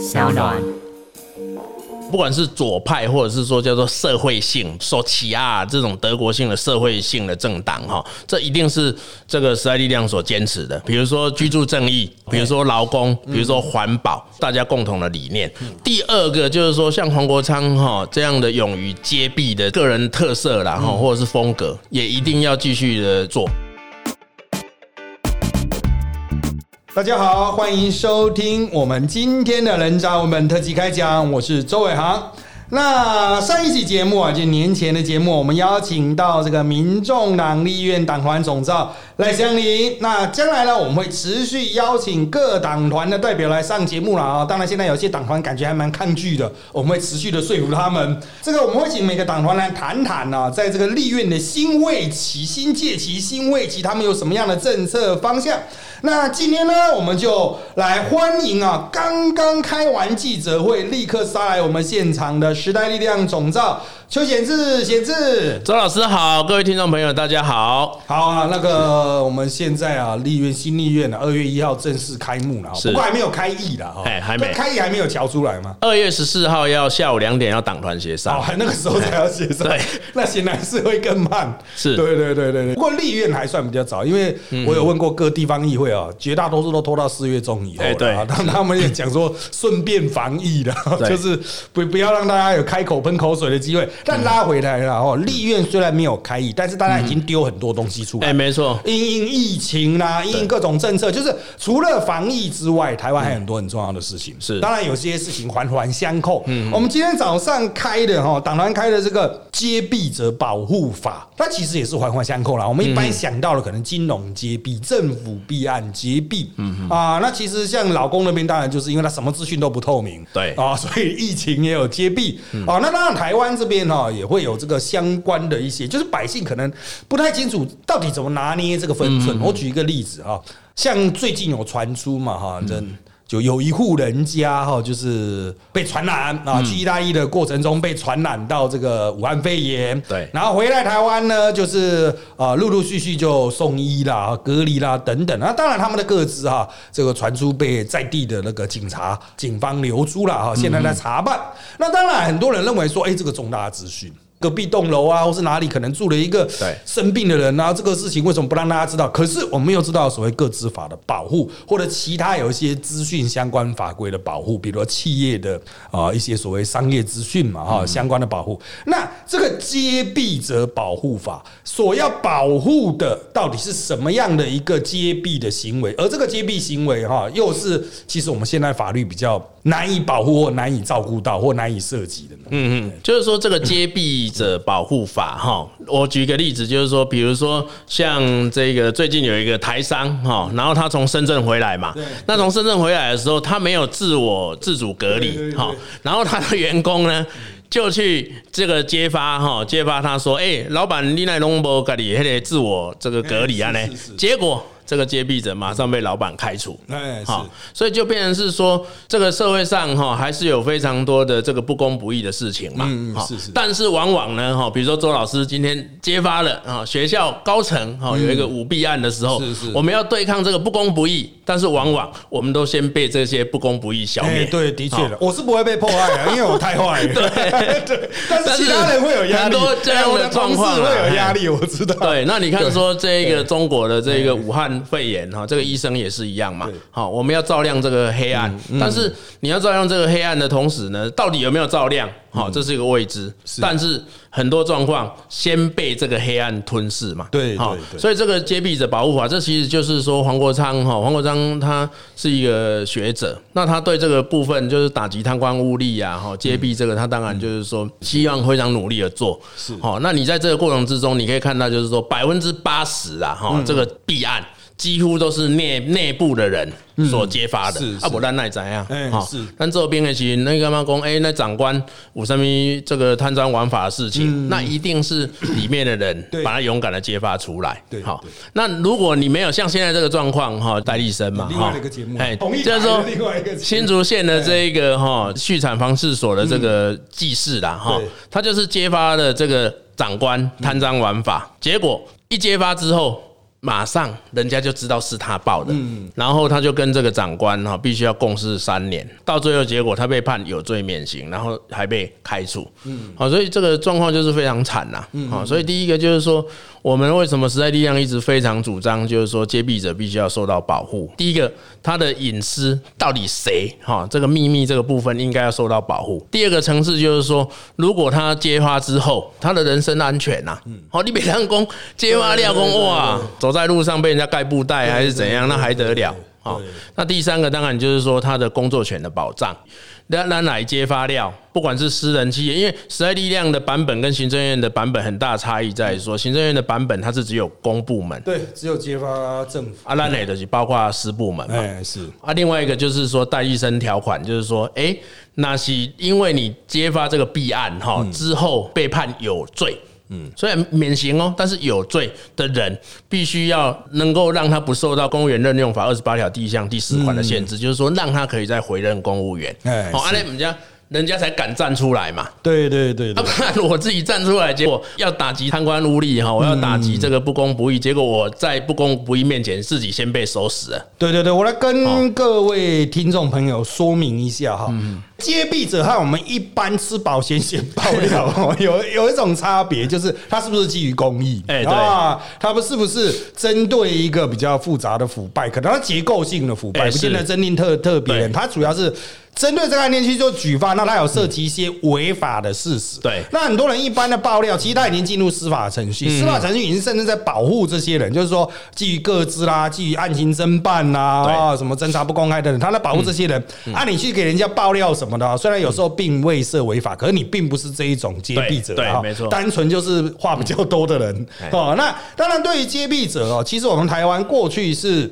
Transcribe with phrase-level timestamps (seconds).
[0.00, 0.56] 小暖。
[2.10, 8.92] 不管是左派，或者是说叫做社会性、说起啊这种德国性的社会性的政党，哈，这一定是
[9.28, 10.76] 这个时代力量所坚持的。
[10.80, 15.48] 比如说居住正义，比如说劳工，比如说环保，大家共同的理念。
[15.84, 23.48] 第二个就是说，像黄国昌哈这样的勇于揭弊的个人特色啦，哈，或者是风格，也一定要继续的做。
[26.92, 32.32] 大家好，欢迎收听我们今天的人渣文本特辑开讲，我是周伟航。
[32.70, 39.98] 那上一期节目啊，就年前的节目，我们邀请到这个民众党立院党团总召赖香林。
[40.00, 44.46] 那将来呢，我们会持续邀请各党团的代表来上节目了啊。
[44.46, 48.18] 当然，现在有些党团感觉还蛮抗拒的，我们会持续的说服他们。
[48.40, 55.58] 这个我们会请每个党团来谈谈呢，在这个立院的新位期、新届期、新位期，他们有什么样的政策方向。
[56.02, 68.02] 那今天呢，我们就来欢迎啊，刚刚开完记者会，立刻杀来我们现场的时代力量总召邱显志，显志，周老师好，各位听众朋友大家好。
[68.08, 74.52] 好啊，那个我们现在啊，立院新立院呢，二月一号正式开幕了，不过还没有开议了哈，哎，还没。
[74.52, 75.76] 开议，还没有调出来吗？
[75.80, 79.80] 二月十四号要下午两点要党团协商，哦，那个时候才要协商，对，
[80.14, 81.94] 那显然是会更慢，是。
[81.94, 82.74] 对对对对对。
[82.74, 84.36] 不过立院还算比较早，因为
[84.66, 90.74] 我有问过各地方议会啊，绝大多数都拖到四月中以后对，当他们也讲说顺便防疫的，
[91.08, 91.38] 就是
[91.72, 93.88] 不不要让大家有开口喷口水的机会。
[94.04, 98.28] 但拉回来了哦，立院虽然没有开议，但是大家已经丢很多东西出来。
[98.28, 104.34] 哎，没错，因因疫情啦，因各种政策，就是除了防疫之外，台湾还有很多很重要的事情。
[104.38, 106.42] 是，当然有些事情环环相扣。
[106.46, 112.66] 嗯，我们今天早上开的哈，党团开的这个接弊者保护法，它其实也是环环相扣啦。
[112.66, 122.78] 我们一般想到的可能金融接弊、政府弊案接弊，嗯啊，那其实像老公那边，当然就是因为他什么资讯都不透明，对啊，所以疫情也有接弊啊。
[122.80, 126.72] 那当然台湾这边哈也会有这个相关的一些，就是百姓可能
[127.08, 129.38] 不太清楚到底怎么拿捏这个分寸。
[129.40, 130.40] 我举一个例子啊，
[130.76, 132.82] 像最近有传出嘛哈，这。
[133.30, 145.38] 就有一户人家哈，就是被传染啊，去意大利的过程中被传染到这个武汉肺炎，对，然后回来台湾呢，就是啊，陆陆续续就送医啦、隔离啦等等。
[145.38, 151.38] 那当然他们的各自哈，这个传出被在地的那个警察、警方留出了哈，现在在查办。
[151.78, 154.12] 那当然很多人认为说，哎，这个重大资讯。
[154.40, 156.48] 隔壁栋楼啊，或是哪里可能住了一个
[156.86, 157.74] 生病的人啊？
[157.74, 159.06] 这个事情为什么不让大家知道？
[159.10, 168.58] 可是我们又知道所谓各资法的保护，或者其他有一些资讯相关法规的保护，比如说企业的啊一些所谓商业资讯嘛哈相关的保护。
[168.86, 175.94] 那这个揭弊者保护法所要保护的到底是什么样的一个揭弊的行为？
[175.98, 182.42] 而这个揭弊行为哈，又是其实我们现在法律比较难以保护或难以照顾到或难以涉及的呢？
[182.50, 184.30] 嗯嗯，就是说这个揭弊。
[184.30, 191.94] 者保护法哈，我举个例子，就是说，比如说像这个最近有一个台商哈，然后他从深圳回来嘛，
[192.26, 195.70] 那从深圳回来的时候，他没有自我自主隔离哈，
[196.02, 197.26] 然后他的员工呢
[197.68, 203.78] 就去这个揭发哈，揭发他说，哎，老板你那龙博隔离还得自我这个隔离啊呢，
[204.16, 204.64] 结果。
[204.90, 213.52] 这个揭弊者马上被老板开除，哎，好，所以就变成是说，这个社会上哈还是有非常多的这个不公不义的事情嘛，嗯，是是。
[213.54, 224.44] 但是往往呢，哈，比如说周老师今天揭发了啊，学校高层哈有一个舞弊案的时候，是是，我们要对抗这个不公不义，但是往往我们都先被这些不公不义消灭。
[224.46, 227.06] 对，的确的，我是不会被迫害的， 因为我太坏。
[227.06, 227.30] 对。
[227.86, 231.94] 对，但是其他人会有压力，很多这样的状况会有压力，我知道。
[232.00, 235.60] 对，那你看说这个中国的这个武汉肺炎哈，这个。
[235.70, 242.10] 医生也是一样嘛，好，我们要照亮这个黑暗，但是你要照亮这个黑暗的同时呢，到底有没有照亮？
[242.32, 243.32] 好，这是一个未知。
[243.60, 264.44] 但是很多状况先被这个黑暗吞噬嘛，对，好，所以这个揭弊者保护法，这其实就是说黄国昌哈，黄国昌他是一个学者，那他对这个部分就是打击贪官污吏啊，哈，揭弊这个他当然就是说希望非常努力的做，是，好，那你在这个过程之中，你可以看到就是说百分之八十啊，哈，这个弊案。
[264.80, 266.66] 几乎都是内内部的人
[267.10, 268.82] 所揭发的，啊，不然那怎样？
[269.10, 271.74] 哈，但这边的其实那个嘛讲，哎，那长官
[272.14, 272.42] 有什么
[272.86, 277.82] 这个贪赃枉法的事情，那一定是里面的人把他勇敢的揭发出来。
[277.90, 278.24] 对，好。
[278.54, 282.34] 那如果你没有像现在这个状况，哈，戴立生嘛， 另外一个节目，哎，
[282.64, 283.04] 就是说
[283.58, 288.00] 新竹县的这一个哈畜产防治所的这个技师啦，哈，
[288.30, 293.22] 他就是揭发了这个长官贪赃枉法，结果一揭发之后。
[293.62, 295.74] 马上人家就知道是他报的，
[296.14, 306.42] 然后他就跟这个长官哈必须要共事三年，到最后结果他被判有罪免刑，然后还被开除，嗯，好，所以这个状况就是非常惨呐，好，所以第一个就是说，
[306.80, 311.12] 我们为什么时代力量一直非常主张，就是说揭弊者必须要受到保护。
[311.18, 311.52] 第一个，
[311.82, 313.70] 他的隐私到底谁？
[313.84, 316.26] 哈这个秘密这个部分应该要受到保护。
[316.30, 317.46] 第二个层次就是说，
[317.76, 320.58] 如果他揭发之后，他的人身安全呐，
[320.88, 323.20] 好，你别让公揭发廖公哇。
[323.50, 326.56] 走在路上被人家盖布袋还是怎样，那还得了啊？
[326.94, 329.56] 那第三个当然就是说他的工作权的保障。
[330.06, 331.32] 那那哪揭发料？
[331.52, 339.70] 不管是私人企业，因为时代力量的版本跟行政院的版本很大差异，在于说行政院的版本它是只有公部门，对，只有揭发政府。
[339.84, 341.82] 啊，那哪的就包括私部门嘛？
[341.82, 342.08] 是。
[342.20, 344.96] 啊，另外一个就是说代医生条款，就是说，哎，
[345.34, 349.76] 那是因为你揭发这个弊案哈之后被判有罪。
[350.10, 352.78] 嗯，虽然免刑哦，但是有罪的人
[353.08, 359.54] 必须要能够让他不受到公务员任用法二十八条第一项第四款的限制，就是说让他可以再回任公务员。
[359.62, 360.54] 哎，好，阿雷，我们家。
[360.90, 362.28] 人家才敢站出来嘛？
[362.42, 370.86] 对对对，不然我自己站出来，结果要打击贪官污吏哈，我要打击这个不公不义，结果我在不公不义面前自己先被收拾了。
[370.98, 374.74] 对对对，我来跟各位听众朋友说明一下哈，
[375.20, 381.42] 揭弊者和我们一般吃保险险爆料 有有一种差别，就是他是不是基于公益？
[381.46, 388.92] 哎，对啊，他们是不是针对一个比较复杂的腐败，可能他结构性的腐败，不见得真定特特别，他主要是。
[389.32, 393.00] 针对这个案件去做举发，那他有涉及一些违法的事实。
[393.00, 403.42] 对，那很多人一般的爆料，其实他已经进入司法程序，司法程序已经甚至在保护这些人，就是说基于各自啦，基于案情侦办啦，啊，什么侦查不公开等等，他在保护这些人。
[403.72, 411.26] 啊，你去给人家爆料什么的，虽然有时候并未涉违法，可是你并不是这一种揭弊者，对，没错，单纯就是话比较多的人。
[411.52, 415.10] 哦，那当然对于揭弊者哦，其实我们台湾过去是。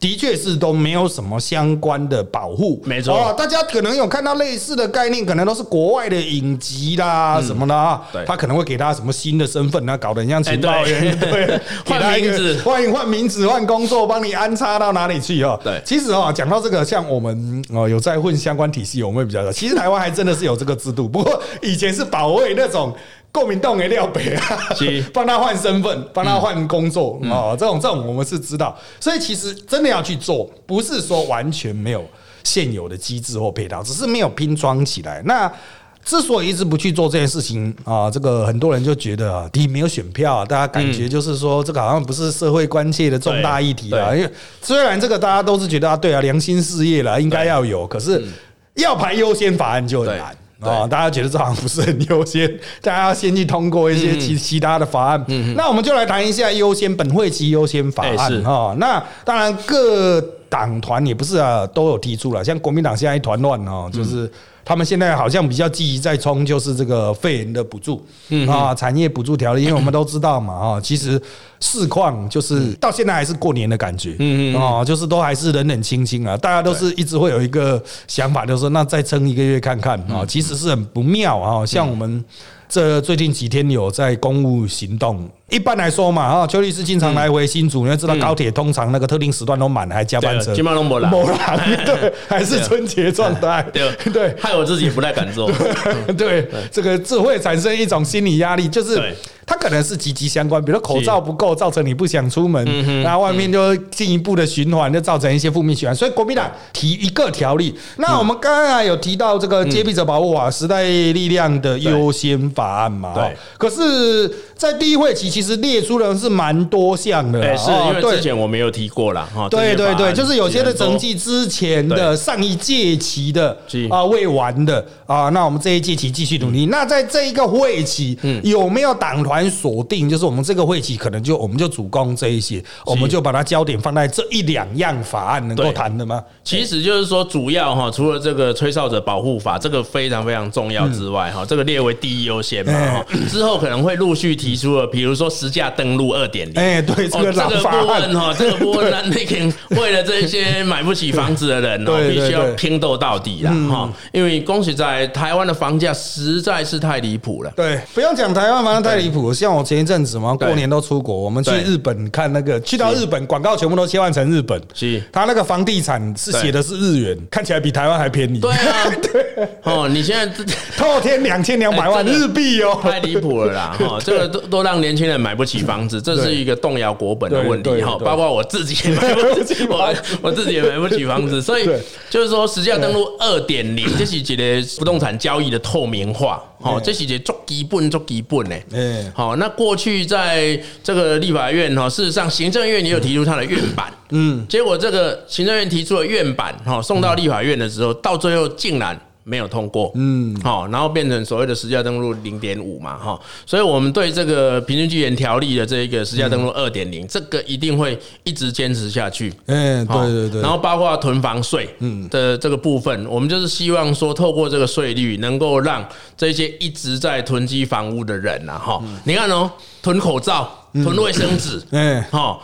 [0.00, 3.32] 的确是都没有什么相关的保护，没错。
[3.36, 8.00] 大家可能有看到类似的概念，可能都是国外的影集啦什么的啊。
[8.10, 15.60] 对，他可能会给他什么新的身份啊，搞得很像情报员，对， 换名字，换换名字，换工作，帮你安插到哪里去哦。
[15.62, 19.52] 对，其实哦，讲到这个，像我们哦有在混相关体系，我们会比较少。
[19.52, 22.90] 其实台湾还真的是有这个制度，不过以前是保卫那种。
[23.32, 24.58] 国民党给廖北啊，
[25.14, 32.04] 帮他换身份，帮他换工作哦，这种这种我们是知道，所以其实真的要去做，不是说完全没有
[32.42, 35.22] 现有的机制或配套，只是没有拼装起来。
[35.24, 35.50] 那
[36.02, 44.16] 之所以一直不去做这件事情啊，这个很多人就觉得啊，第一没有选票，啊大家感觉就是说这个好像不是社会关切的重大议题了。
[44.16, 44.28] 因为
[44.62, 48.24] 虽然这个大家都是觉得啊，对啊，良心事业了，应该要有，可是
[48.74, 50.34] 要排优先法案就很难。
[50.60, 52.48] 啊，大家觉得这好像不是很优先，
[52.82, 55.24] 大家要先去通过一些其其他的法案。
[55.56, 58.74] 那我们就来谈一下优先本会期优先法案哈。
[58.78, 64.30] 那当然各党团也不是啊，都有提出了，像国民党现在一团乱哦，就是
[64.64, 68.04] 他们现在好像比较积极在冲，就是这个肺炎的补助
[68.48, 71.20] 啊，产业补助条例，因为我们都知道嘛啊，其实。
[71.62, 77.78] 市况就是到现在还是过年的感觉，嗯嗯啊，就是都还是冷冷清清啊，大家都是一直会有一个
[78.08, 81.66] 想法，就是说那再撑一个月看看啊，其实是很不妙啊。
[81.66, 82.24] 像我们
[82.66, 91.36] 这最近几天有在公务行动，一般来说嘛啊，邱律师经常来回新竹，你要知道高铁通常那个特定时段都满，还加班车，基本上没人，没人，
[91.84, 95.50] 对， 还是春节状态，对 对，害我自己不太敢做，
[96.16, 99.00] 对，这个这会产生一种心理压力，就是。
[99.46, 102.64] 它可能是积极相关，比如口罩不够，造成你不想出门，
[103.02, 105.96] 然后外面就进一步的循环，就造成一些负面循环。
[105.96, 113.12] 所以国民党提一个条例，那我们刚刚有提到这个揭弊者保护法、时代力量的优先法案嘛？
[113.12, 113.36] 对。
[113.58, 119.48] 可是，在第一会期其实列出的是蛮多项的，是因为之前我没有提过了哈。
[119.48, 123.56] 对对对，就是有些的成绩之前的上一届期的
[123.88, 126.66] 啊未完的啊，那我们这一届期继续努力。
[126.66, 129.50] 那在这一个会期，有没有党团？
[129.50, 136.22] 锁定就是我们这个会期可能就我们就主攻这一些，我们就把它焦点放在这一两样法案能够谈的吗？
[136.44, 143.02] 其实就是说主要哈，除了这个吹哨者保护法这个非常非常重要之外哈，这个列为第一优先嘛。
[143.30, 146.60] 之后可能会陆续提出了，比如说实价登录二点零。
[146.60, 153.90] 哎，对，这个这个部分哈，这个部分那那为了这些买不起房子的人哦，必须要拼斗到底了哈。
[154.12, 157.52] 因为恭喜在台湾的房价实在是太离谱了。
[157.54, 159.32] 对，不用讲台湾房价太离谱。
[159.32, 168.40] 像我前一阵子嘛，过年都出国，我们去日本看那个，去到日本广告全部都切换成日本，是，他那个房地产是写的是日元，看起来比台湾还便宜。
[168.40, 170.44] 对啊，对， 哦，你现在
[170.76, 173.76] 透天两千两百万日币哦，太离谱了啦！
[173.78, 177.98] 哈，这个都都让年轻人人买不起房子，这是一个动摇国本的问题哈。
[177.98, 181.68] 包括我自己也买不起，我 我自己也买不起房子，所以
[182.08, 188.56] 就是说实价登录二点零，这是一个不动产交易的透明化，好，对这是一个做基本做基本呢。
[188.72, 198.98] 嗯，好，那过去在这个立法院哈，事实上行政院也有提出它的院版，嗯，结果这个行政院提出了院版哈，送到立法院的时候，到最后竟然。
[199.24, 212.08] 没有通过，嗯，好，然后变成所谓的实价登录零点五嘛，哈，所以我们对这个平均居延条例的这一个实价登录二点零，这个一定会一直坚持下去，哎，好对对对，然后包括囤房税嗯。
[212.10, 215.86] 的这个部分，我们就是希望说，透过这个税率，能够让
[216.16, 219.48] 这些一直在囤积房屋的人呐，哈，你看哦，
[219.80, 222.36] 囤口罩、囤卫生纸，哎，哈，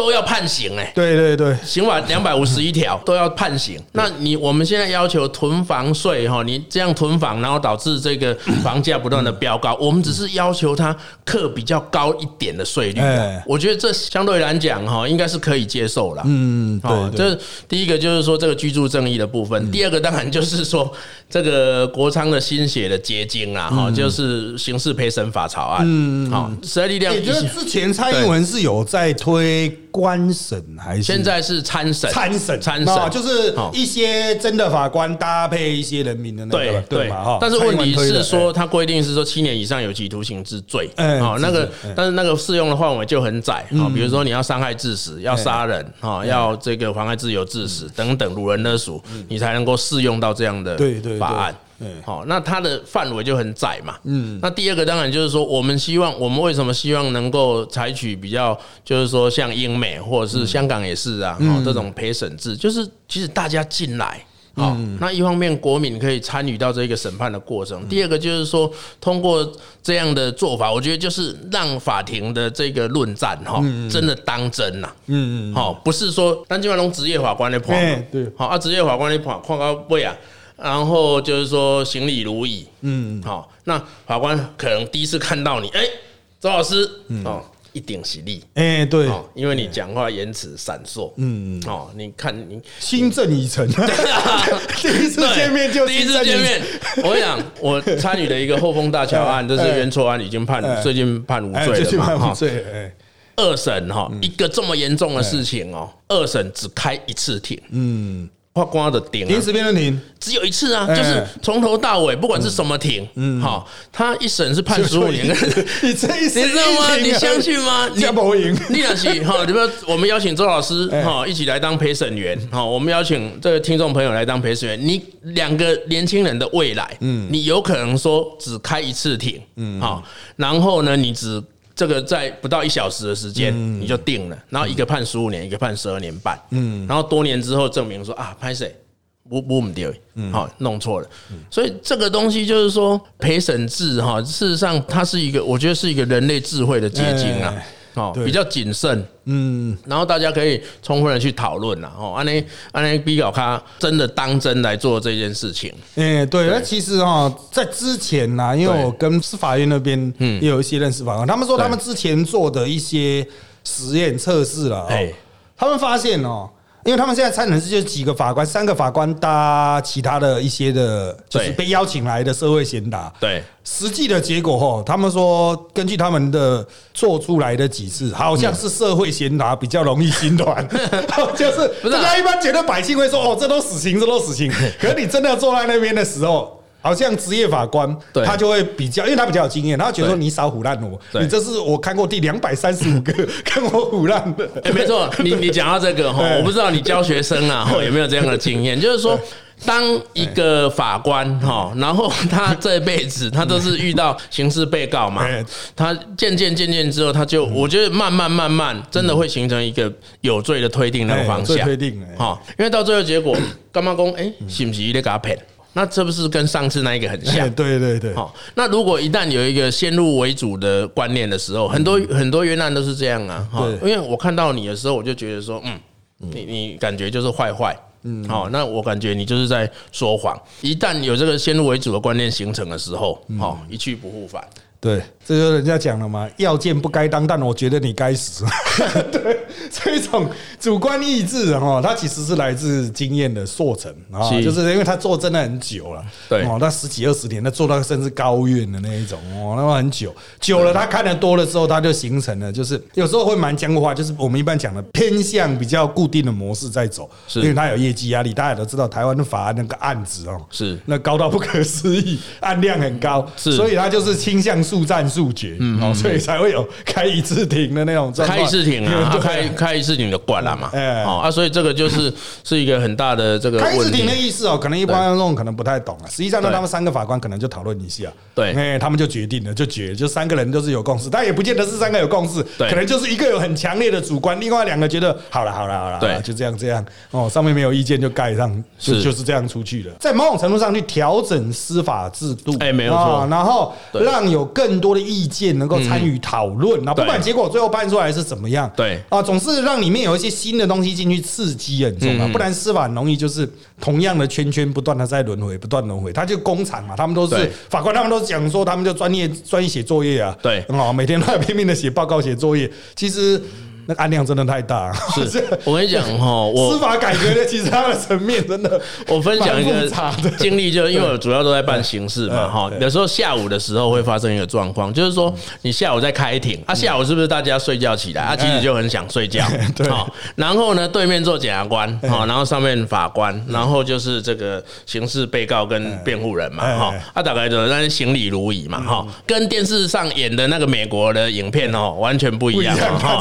[0.00, 0.90] 都要判刑哎。
[0.94, 13.02] 对对对，刑法两百五十一条 都要判刑，那你我们现在要求囤房税哈，你这样囤房，然后导致这个房价不断的飙高，我们只是要求他课比较高一点的税率
[13.44, 16.22] 我觉得这相对来讲哈，应该是可以接受了。
[16.24, 20.90] 嗯，哦，对对，这第一个就是说这个居住正义的部分，第二个当然就是说
[21.28, 32.60] 这个国昌的心血的结晶啦，哈，就是刑事陪审法草案，嗯，好，时代力量也就是之前蔡英文是有在推官审还是现在是参审，参审？
[32.60, 33.70] 参哦审就是哦。
[33.72, 37.38] 一些真的法官搭配一些人民的那对个，对嘛哈。
[37.40, 46.08] 但是问题是说，它规定是说七年以上有期徒刑之罪，哎哦，那个但是那个适用的范围就很窄啊，比如说你要伤害致死，要杀人哎。
[46.08, 50.78] 啊，要这个妨碍自由致死等等，掳人勒赎，你才能够适用到这样的
[51.18, 51.86] 法案哎。
[52.04, 53.96] 好，那它的范围就很窄嘛。
[54.04, 64.24] 嗯，那第二个当然就是说，我们希望，我们为什么希望能够采取比较，就是说像英美或者是香港也是啊，哦，这种陪审制，就是其实大家进来。
[64.52, 68.70] 好，那一方面国民可以参与到这个审判的过程，第二个就是说，
[69.00, 69.48] 通过
[69.80, 74.92] 这样的做法，我觉得就是让法庭的这个论战哈，真的当真呐。
[75.06, 80.14] 嗯嗯，好，不是说单金万龙职业法官的判对好啊，职业法官的判判到位啊，
[80.62, 85.80] 然后就是说行礼如仪，嗯，好，那法官可能第一次看到你，哎，
[86.38, 86.88] 周老师，
[87.24, 88.44] 哦，一定是你。
[88.54, 93.66] 哎对，哦，因为你讲话言辞闪烁，嗯，哦，你看你心正已成，
[94.82, 96.60] 第一次见面就第一次见面，
[97.02, 100.82] 我跟你讲，我参与的一个后丰大桥案， 这是冤错案，已经判哎。
[100.82, 102.36] 最近判无哎，罪了嘛，哈。
[103.36, 109.28] 二审哈，一个这么严重的事情哦，二审只开一次庭，嗯，法官的顶啊。
[109.28, 110.96] 临时辩论庭，只有一次啊，哎。
[110.96, 115.26] 就是从头到尾，不管是什么庭，嗯，好，他一审是判十五年，
[115.82, 116.96] 你这一你知道吗？
[116.96, 117.88] 你相信吗？
[117.94, 121.02] 你加不赢，你那是哈，你不要， 我们邀请周老师哎。
[121.04, 124.78] 哈一起来当陪审员哈，我们邀请这个听众朋友来当陪审员。
[124.84, 130.02] 你两个年轻人的未来，嗯，你有可能说只开一次庭，嗯，好，
[130.36, 131.42] 然后呢，你只
[131.80, 138.76] 这个在不到一小时的时间你就定了，然后一个判十五年，一个判十二年半，嗯，然后多年之后证明说啊，拍谁？
[139.26, 139.98] 不不唔对，
[140.30, 141.08] 好弄错了，
[141.50, 147.54] 所以这个东西就是说陪审制哈，事实上它是一个，我觉得是一个人类智慧的结晶啊。
[147.56, 147.66] 哎，
[148.00, 152.42] 哦，比较谨慎，嗯，然后大家可以充分的去讨论啦，哦，安尼
[152.72, 163.26] 安尼比较他真的当真来做这件事情，哎，对，那其实哈，在之前呢，因为我跟司法院那边也有一些认识法官，他们说他们之前做的一些
[163.64, 165.04] 实验测试了，哎。
[165.06, 165.12] 哦，
[165.56, 166.48] 他们发现哦。
[166.84, 173.12] 因为他们现在参审是就几个法官，三个法官搭其他的一些的，就是被邀请来的社会贤达。
[173.20, 180.66] 对，实际的结果哈，他们说根据他们的做出来的几次，好像是社会贤达比较容易心软，
[181.36, 184.50] 就是大家一般觉得百姓会说哦，这都死刑，这都死刑。
[184.80, 186.59] 可是你真的坐在那边的时候。
[186.80, 188.24] 好像职业法官对。
[188.24, 193.12] 他就会比较，因为他比较有经验，他会觉得说你少唬烂我，你这是我看过第两百三十五个
[193.44, 194.48] 跟我唬烂的。
[194.64, 199.18] 哎，没错， 你你讲到这个哈，哎我不知道你教学生啊哈有没有这样的经验，就是说。
[199.66, 199.84] 当
[200.14, 205.44] 一个法官哈，然后他这辈子他都是遇到刑事被告嘛哎，
[205.76, 212.16] 他渐渐渐渐之后，他就我觉得慢慢慢慢真的会形成一个有罪的推定那个方向，推定哎。
[212.16, 213.36] 哈，因为到最后结果
[213.70, 215.38] 干妈公哎，是不是你给他骗？
[215.72, 217.50] 那这不是跟上次那一个很像哎，？
[217.50, 223.48] 对对对，好，那如果一旦有一个先入为主的观念的时候，很多很多冤案都是这样啊。
[223.52, 225.78] 哈，因为我看到你的时候，我就觉得说，嗯，
[226.18, 227.76] 你你感觉就是坏坏。
[228.02, 230.34] 嗯，好，那我感觉你就是在说谎。
[230.62, 234.42] 一旦有这个先入为主的观念形成的时候，好，一去不复返。
[234.80, 238.44] 对，这就是人家讲了嘛，要见不该当，但我觉得你该死。
[239.12, 239.38] 对，
[239.70, 244.42] 这种主观意志哦，它其实是来自经验的塑成啊，是。
[244.42, 246.42] 就是因为他做真的很久了，对。
[246.44, 257.40] 哦，那十几二十年，他做到甚至高院的那一种哦，那么很久，久了他看的多了之后，他就形成了，就是有时候会蛮僵化，就是我们一般讲的偏向比较固定的模式在走，是。
[257.40, 260.78] 因为他有业绩压力，大家都知道台湾的法案那个案子哦，是。
[260.86, 263.52] 那高到不可思议，案量很高，是。
[263.52, 271.04] 所以他就是倾向速战速决，哦，所以才会有开一次庭的那种开一次庭啊， 开开一次庭就管了嘛，哎。
[271.04, 272.10] 哦啊，所以这个就是
[272.42, 274.14] 是一个很大的这个开一次庭的。
[274.14, 276.08] 意思哦，可能一般观众可能不太懂啊。
[276.08, 278.52] 实际上呢，他们三个法官可能就讨论一下，对。
[278.54, 282.70] 哎，他们就决定了，就决，就三个人都是有共识，但也不见得是三个有共识，对。
[282.70, 286.18] 可能就是一个有很强烈的主观，另外两个觉得好了好了好了，对。
[286.22, 286.84] 就这样这样。
[287.10, 289.10] 哦，上面没有意见就盖上，就是。
[289.10, 289.92] 就是这样出去了。
[289.98, 293.00] 在某种程度上去调整司法制度，哎没有错。
[293.00, 299.00] 啊然后让有更多的意见能够参与讨论，那不管结果最后判出来是怎么样，对。
[299.08, 302.32] 啊，总是让里面有一些新的东西进去刺激很重要，嗯。
[302.32, 303.48] 不然司法很容易就是
[303.80, 306.12] 同样的圈圈不断的在轮回，不断轮回。
[306.12, 310.62] 他就工厂嘛，他们都是法官，他们都讲说他们就专业专业写作业啊，对。
[310.68, 313.40] 很好，每天都在拼命的写报告写作业，其实
[313.86, 314.92] 那个案量真的太大。
[315.14, 319.88] 是 我跟你讲哈，我司法改革的 其实它的层面真的， 我分享一个
[320.38, 329.44] 经历，就因为我主要都在办刑事嘛，哈，有时候下午的时候会发生一个状况，就是说你下午在开庭，啊，下午是不是大家睡觉起来，啊，其实就很想睡觉，
[329.76, 329.88] 对。
[329.88, 343.20] 好，然后呢，对面坐检察官，好，然后上面法官，然后就是这个刑事被告跟辩护人嘛，哈，啊，大概就那行礼如仪嘛，哈，跟电视上演的那个美国的影片哦，完全不一样哈，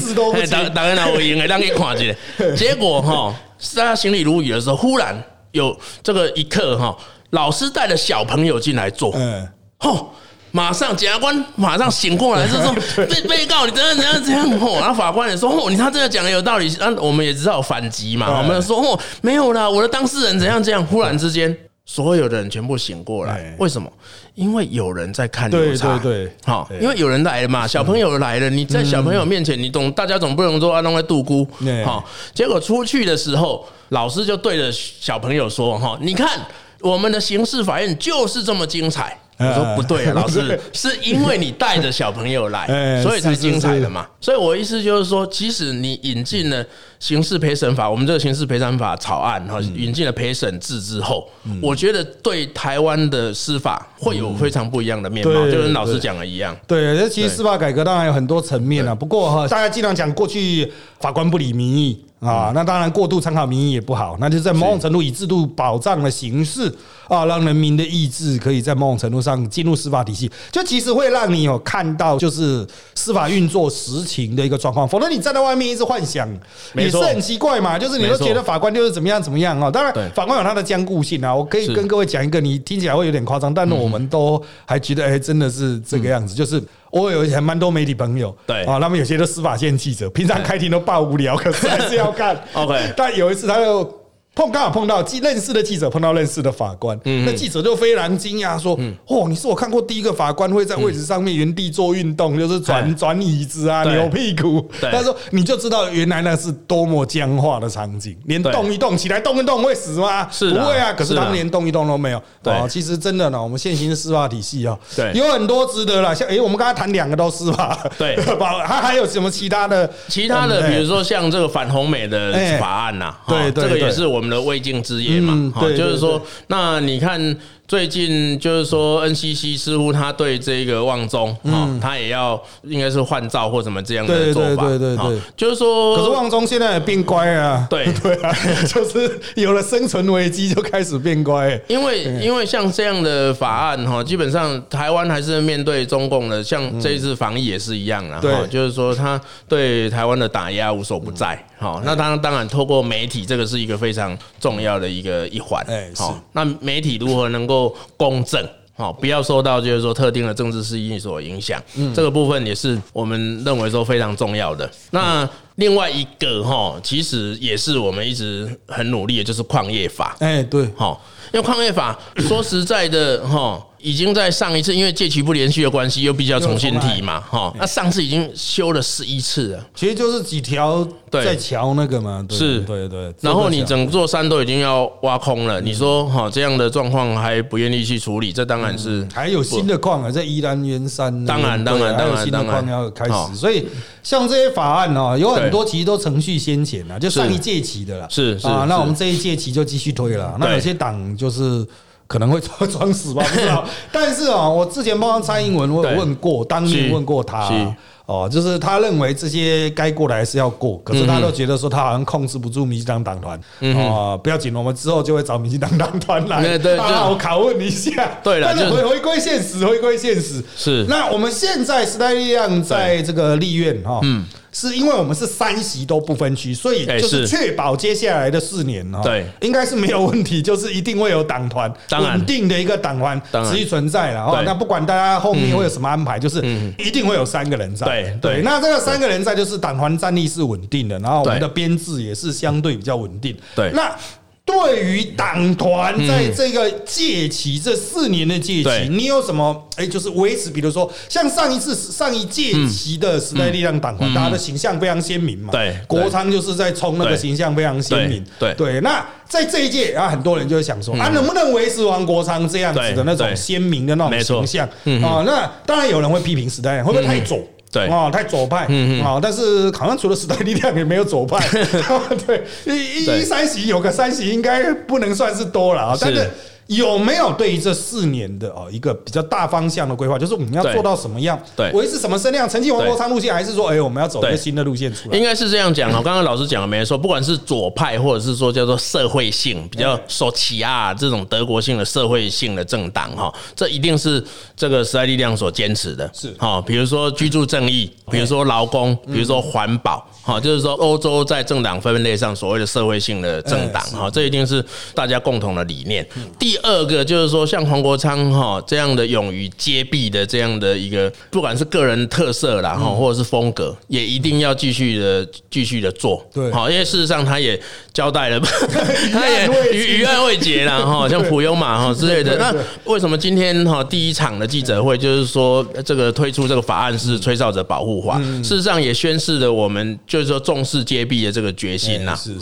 [0.00, 2.14] 意思都不嘿清大大概拿我赢了，让你看一下。
[2.56, 3.34] 结果哈，
[3.76, 5.14] 大家行礼如雨的时候，忽然
[5.52, 6.96] 有这个一刻哈，
[7.30, 9.46] 老师带着小朋友进来坐，嗯，
[9.78, 10.14] 吼。
[10.52, 12.74] 马上检察官马上醒过来，就说
[13.06, 21.56] 被被告你怎样怎样怎样吼，然后法官也说哦，你他这个讲的有道理，那，我们也知道反击嘛，我们说哦没有啦，我的当事人怎样怎样，忽然之间
[21.92, 23.32] 所有的人全部醒过来。
[23.32, 23.90] 哎，为什么？
[24.36, 26.32] 因为有人在看对对对。
[26.44, 31.44] 好，因为有人来了嘛，小朋友来了，你在小朋友面前，你懂，大家总不能说啊，弄在度孤，
[31.84, 36.40] 好，结果出去的时候，老师就对着小朋友说哈，你看
[36.80, 39.18] 我们的刑事法院就是这么精彩。
[39.40, 44.06] 我说不对啊， 老师，是因为你带着小朋友来，哎 所以才精彩的嘛。
[44.20, 46.64] 所以我意思就是说，即使你引进了
[46.98, 51.26] 刑事陪审法，我们这个刑事陪审法草案哈，引进了陪审制之后，
[51.62, 56.00] 我觉得对台湾的司法会有非常不一样的面貌，就跟老师对。
[56.00, 56.56] 讲的一样。
[56.66, 58.94] 对，这其实司法改革当然有很多层面啊。
[58.94, 64.16] 不过哈，大家经常讲过去法官不理民意啊，那当然过度参考民意也不好。
[64.20, 66.70] 那就在某种程度以制度保障的形式
[67.08, 74.86] 啊，让人民的意志可以在某种程度上进入司法体系，就其实会让你有看到就是司法运作实情的一个状况。
[74.86, 76.28] 否则你站在外面一直幻想，
[76.74, 77.78] 也是很奇怪嘛。
[77.78, 79.70] 就是你都觉得法官就是怎么样怎么样啊。
[79.70, 81.34] 当然，法官有他的僵固性啊。
[81.34, 86.34] 我可以跟各位讲一个，你听起来会有点夸张，但是我们都还觉得哎，真的是这个样子。
[86.34, 92.36] 就是我有还蛮多媒体朋友，对啊，他们有些都司法线记者，平常开庭都爆无聊， 可是还是要看。
[92.52, 93.99] OK 但有一次他又。
[94.40, 98.72] 碰刚好碰到记认识的记者，碰到认识的法官，嗯那记者就非常惊讶说
[99.06, 110.26] ：“哦，你是我看过第一个法官会在位置上面原地做运动，就是转嗯转椅子啊、扭屁股。”对他说：“你就知道原来那是多么僵化的场景，连动一动起来动一动会死吗？
[110.32, 110.94] 是不会啊。
[110.94, 112.22] 可是他们连动一动都没有。
[112.42, 116.14] 对哦，其实真的呢，我们现行的司法体系啊，对有很多值得了。
[116.14, 118.60] 像诶，我们刚才谈两个都司法，对吧？
[118.66, 119.90] 还还有什么其他的？
[120.08, 135.18] 其他的，嗯比如说像这个反红美的哎法案呐，对哈这个也是我们的未竟之业嘛对对就是说，那你看最近就是说 NCC 似乎他对这个旺中哈，他也要应该是换照或什么这样的做法，对对对。
[135.36, 137.86] 就是说，可是旺中现在也变乖啊，对。
[138.02, 138.32] 对啊，
[138.66, 141.60] 就是有了生存危机就开始变乖。
[141.68, 148.32] 因为因为像这样的法案哈，基本上台湾还是面对中共的，像这一次防疫也是一样啊，对。
[148.32, 158.42] 哈，就是说他对台湾的打压无所不在，哈，那当然当然透过媒体，这个是一个非常重要的一个一环哎，好，那媒体如何能够公正？
[158.74, 164.70] 好，不要受到就是说特定的政治势力所影响，嗯这个部分也是我们认为说非常重要的。
[164.90, 170.16] 那另外一个哈，其实也是我们一直很努力的，就是矿业法。
[170.20, 177.52] 哎，对，好，因为矿业法说实在的哈，已经在上一次因为借期不连续的关系，又必须要重新提嘛，哈。
[177.58, 181.24] 那上次已经修了十一次了，其实就是几条对。
[181.24, 182.60] 在桥那个嘛，对是。
[182.60, 183.12] 对对。
[183.20, 193.66] 然后你整座山都已经要挖空了，你说哈这样的状况还不愿意去处理，这当然是还有新的矿啊，在宜兰圆山当然当然当然对还有新的矿要开始，所以
[194.02, 201.66] 像这些法案哦，有很多其实都程序先前啊，就上一届期的啦，是是啊，那我们这一届期就继续推了，那有些党就是。
[202.10, 203.64] 可能会 装死吧，不知道。
[203.92, 207.48] 但是啊，我之前帮到蔡英文，我问过，当面问过他，
[208.04, 213.40] 哦，就是他认为这些该过的还是要过，可是他都觉得说他好像控制不住民进党党团，
[213.76, 216.42] 哦，不要紧，我们之后就会找民进党党团来。
[216.42, 218.18] 对对我拷问一下。
[218.24, 220.42] 对了就是回回归现实，回归现实。
[220.56, 234.42] 是那我们现在时代力量在这个立院哈，嗯，是因为我们是三席都不分区，所以哎就是是确保接下来的四年哦，对，应该是没有问题，就是一定会有党团稳定的一个党团持续存在了哦。
[234.44, 236.44] 那不管大家后面会有什么安排，就是
[236.78, 237.86] 一定会有三个人在。
[237.86, 243.36] 对对那这个三个人在，就是党团战力是稳定的，然后我们的编制也是相对比较稳定。
[243.54, 243.94] 对那。
[244.44, 249.68] 对于党团在这个届期、这四年的届期，你有什么？
[249.76, 255.52] 哎，就是维持，比如说像上一次上一届期的时代力量党团，大家的形象非常鲜明嘛。
[255.52, 255.76] 对。
[255.86, 258.24] 国昌就是在冲那个形象非常鲜明。
[258.56, 258.80] 对。
[258.80, 263.36] 那在这一届啊，很多人就会想说啊，能不能维持王国昌这样子的那种对。
[263.36, 264.66] 鲜明的那种形象？
[265.02, 265.22] 啊？
[265.24, 267.38] 那当然有人会批评时代会不会太左？
[267.72, 268.66] 对啊，太左派
[269.02, 269.18] 啊！
[269.22, 271.38] 但是好像除了时代力量也没有左派，
[272.26, 276.30] 对一一三席有个三席应该不能算是多了啊，但是。
[276.70, 280.16] 有没有对于这四年的哦一个比较大方向的规划？
[280.16, 282.48] 就是我们要做到什么样，对维持什么声量？
[282.48, 285.18] 成绩王国对昌路线，还是说，哎，我们要走一个新的路线出来？
[285.18, 286.00] 应该是这样讲哦。
[286.04, 294.24] 刚刚老师讲了没错，不管是左派或者是说叫做社会性比较受起啊这种德国性的社会性的政党哈，这一定是
[294.56, 296.08] 这个时代力量所坚持的。
[296.14, 306.06] 是哈，比如说居住正义，比如说劳工，比如说环保，哈，就是说欧洲在政党分类上所谓的社会性的政党哈，这一定是大家共同的理念。
[306.38, 316.24] 第二个就是说，像黄国昌哈这样的勇于揭弊的这样的一个，不管是个人特色啦哈，或者是风格，也一定要继续的继续的做。
[316.32, 317.60] 对好，因为事实上他也
[317.92, 318.40] 交代了，
[319.12, 322.36] 他也尽余余案未结啦哈， 像普悠玛哈之类的。
[322.36, 332.34] 那为什么今天哈第一场的记者会就是说这个推出这个法案是吹哨者保护法，嗯事实上也宣示了我们就是说重视揭弊的这个决心呐是，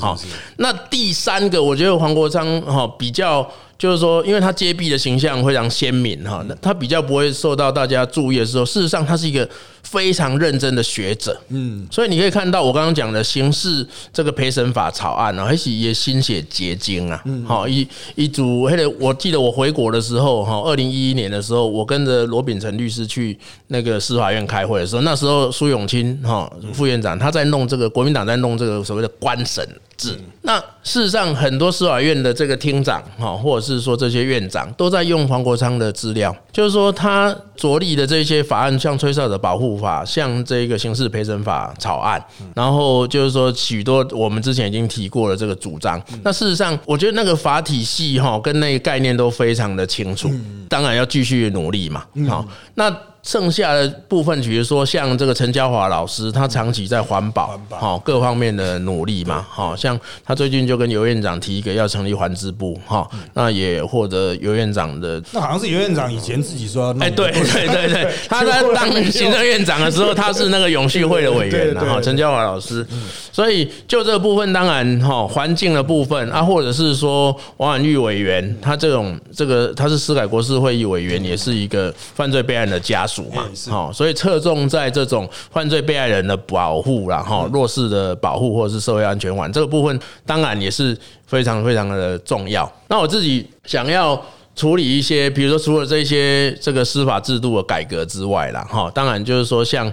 [0.57, 3.49] 那第三个，我觉得黄国昌哈比较。
[3.79, 9.49] 就是说，因为他揭弊的形象非常鲜明哈，那他比较不会受到大家注意的时候，事实上他是一个
[9.85, 17.87] 非常认真的学者，嗯，所以你可以看到我刚刚讲的刑事这个陪审法草案啊，还是也心血结晶啊，好一
[18.17, 23.39] 一组，黑的，我记得我回国的时候哈，二零一一年的时候，我跟着罗秉成律师去
[23.69, 29.65] 那个司法院开会的时候，那时候苏永清哈副院长他在弄这个国民党在弄这个所谓的官审
[29.99, 30.19] 制。
[30.41, 46.01] 那事实上，很多司法院的这个厅长哈，或者是说这些院长都在用黄国昌的资料，就是说他着力的这些法案，像吹哨者保护法，像这个刑事陪审法草案，然后就是说许多我们之前已经提过了这个主张。
[46.23, 50.31] 那事实上，我觉得那个法体系哈跟那个概念都非常的清楚，
[50.69, 52.05] 当然要继续努力嘛。
[52.27, 52.97] 好，那。
[53.29, 65.23] 剩下的部分，比如说像这个陈嘉华老师，他长期在环保好各方面的努力嘛，好像他最近就跟尤院长提一个要成立环资部哈，那也获得尤院长的。
[65.31, 71.87] 那好像是尤院长以前自己说哎，对对对对， 他在当行政院长的时候，他是那个永续会的委员对对对。
[71.87, 72.87] 哈，陈嘉华老师。
[73.31, 92.71] 所以就这个部分，当然哈，环境的部分啊，或者是说王婉玉委员，他这种这个他是司改国事会议委员，也是一个犯罪备案的家属嘛哎，是好，所以侧重在这种犯罪被害人的保护啦，哈，弱势的保护或者是社会安全网这个部分，当然也是非常非常的重要。
[92.89, 94.21] 那我自己想要。
[94.57, 99.93] 处理一些，比如说除了这些这个司法制度的改革之外啦，哈，当然就是说像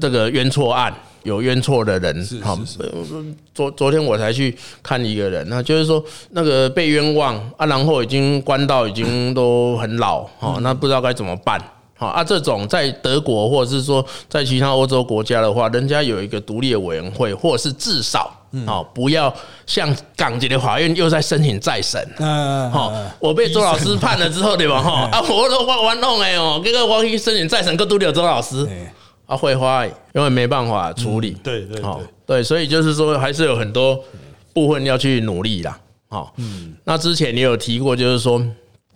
[0.00, 0.92] 这个冤错案。
[1.22, 2.58] 有冤错的人，哈，
[3.54, 11.60] 昨昨天我才去看一个人，那就是说那个被冤枉啊，然后已经关到已经都很老，哈，那不知道该怎么办。
[12.00, 18.34] 好啊，这种在德国或者是说在其他欧洲国家的话，人家有一个独立的委员会，或者是至少，
[18.64, 19.30] 好不要
[19.66, 22.02] 像港籍的法院又在申请再审。
[22.16, 24.80] 嗯，好，我被周老师判了之后，对吧？
[24.82, 28.94] 哈啊，我都我玩弄哎哦，这个我去申请再审，更都有周老师哎
[29.26, 31.36] 啊，会花，因为没办法处理。
[31.44, 34.02] 对对好对，对，所以就是说，还是有很多
[34.54, 35.78] 部分要去努力啦。
[36.08, 38.42] 好，嗯，那之前你有提过，就是说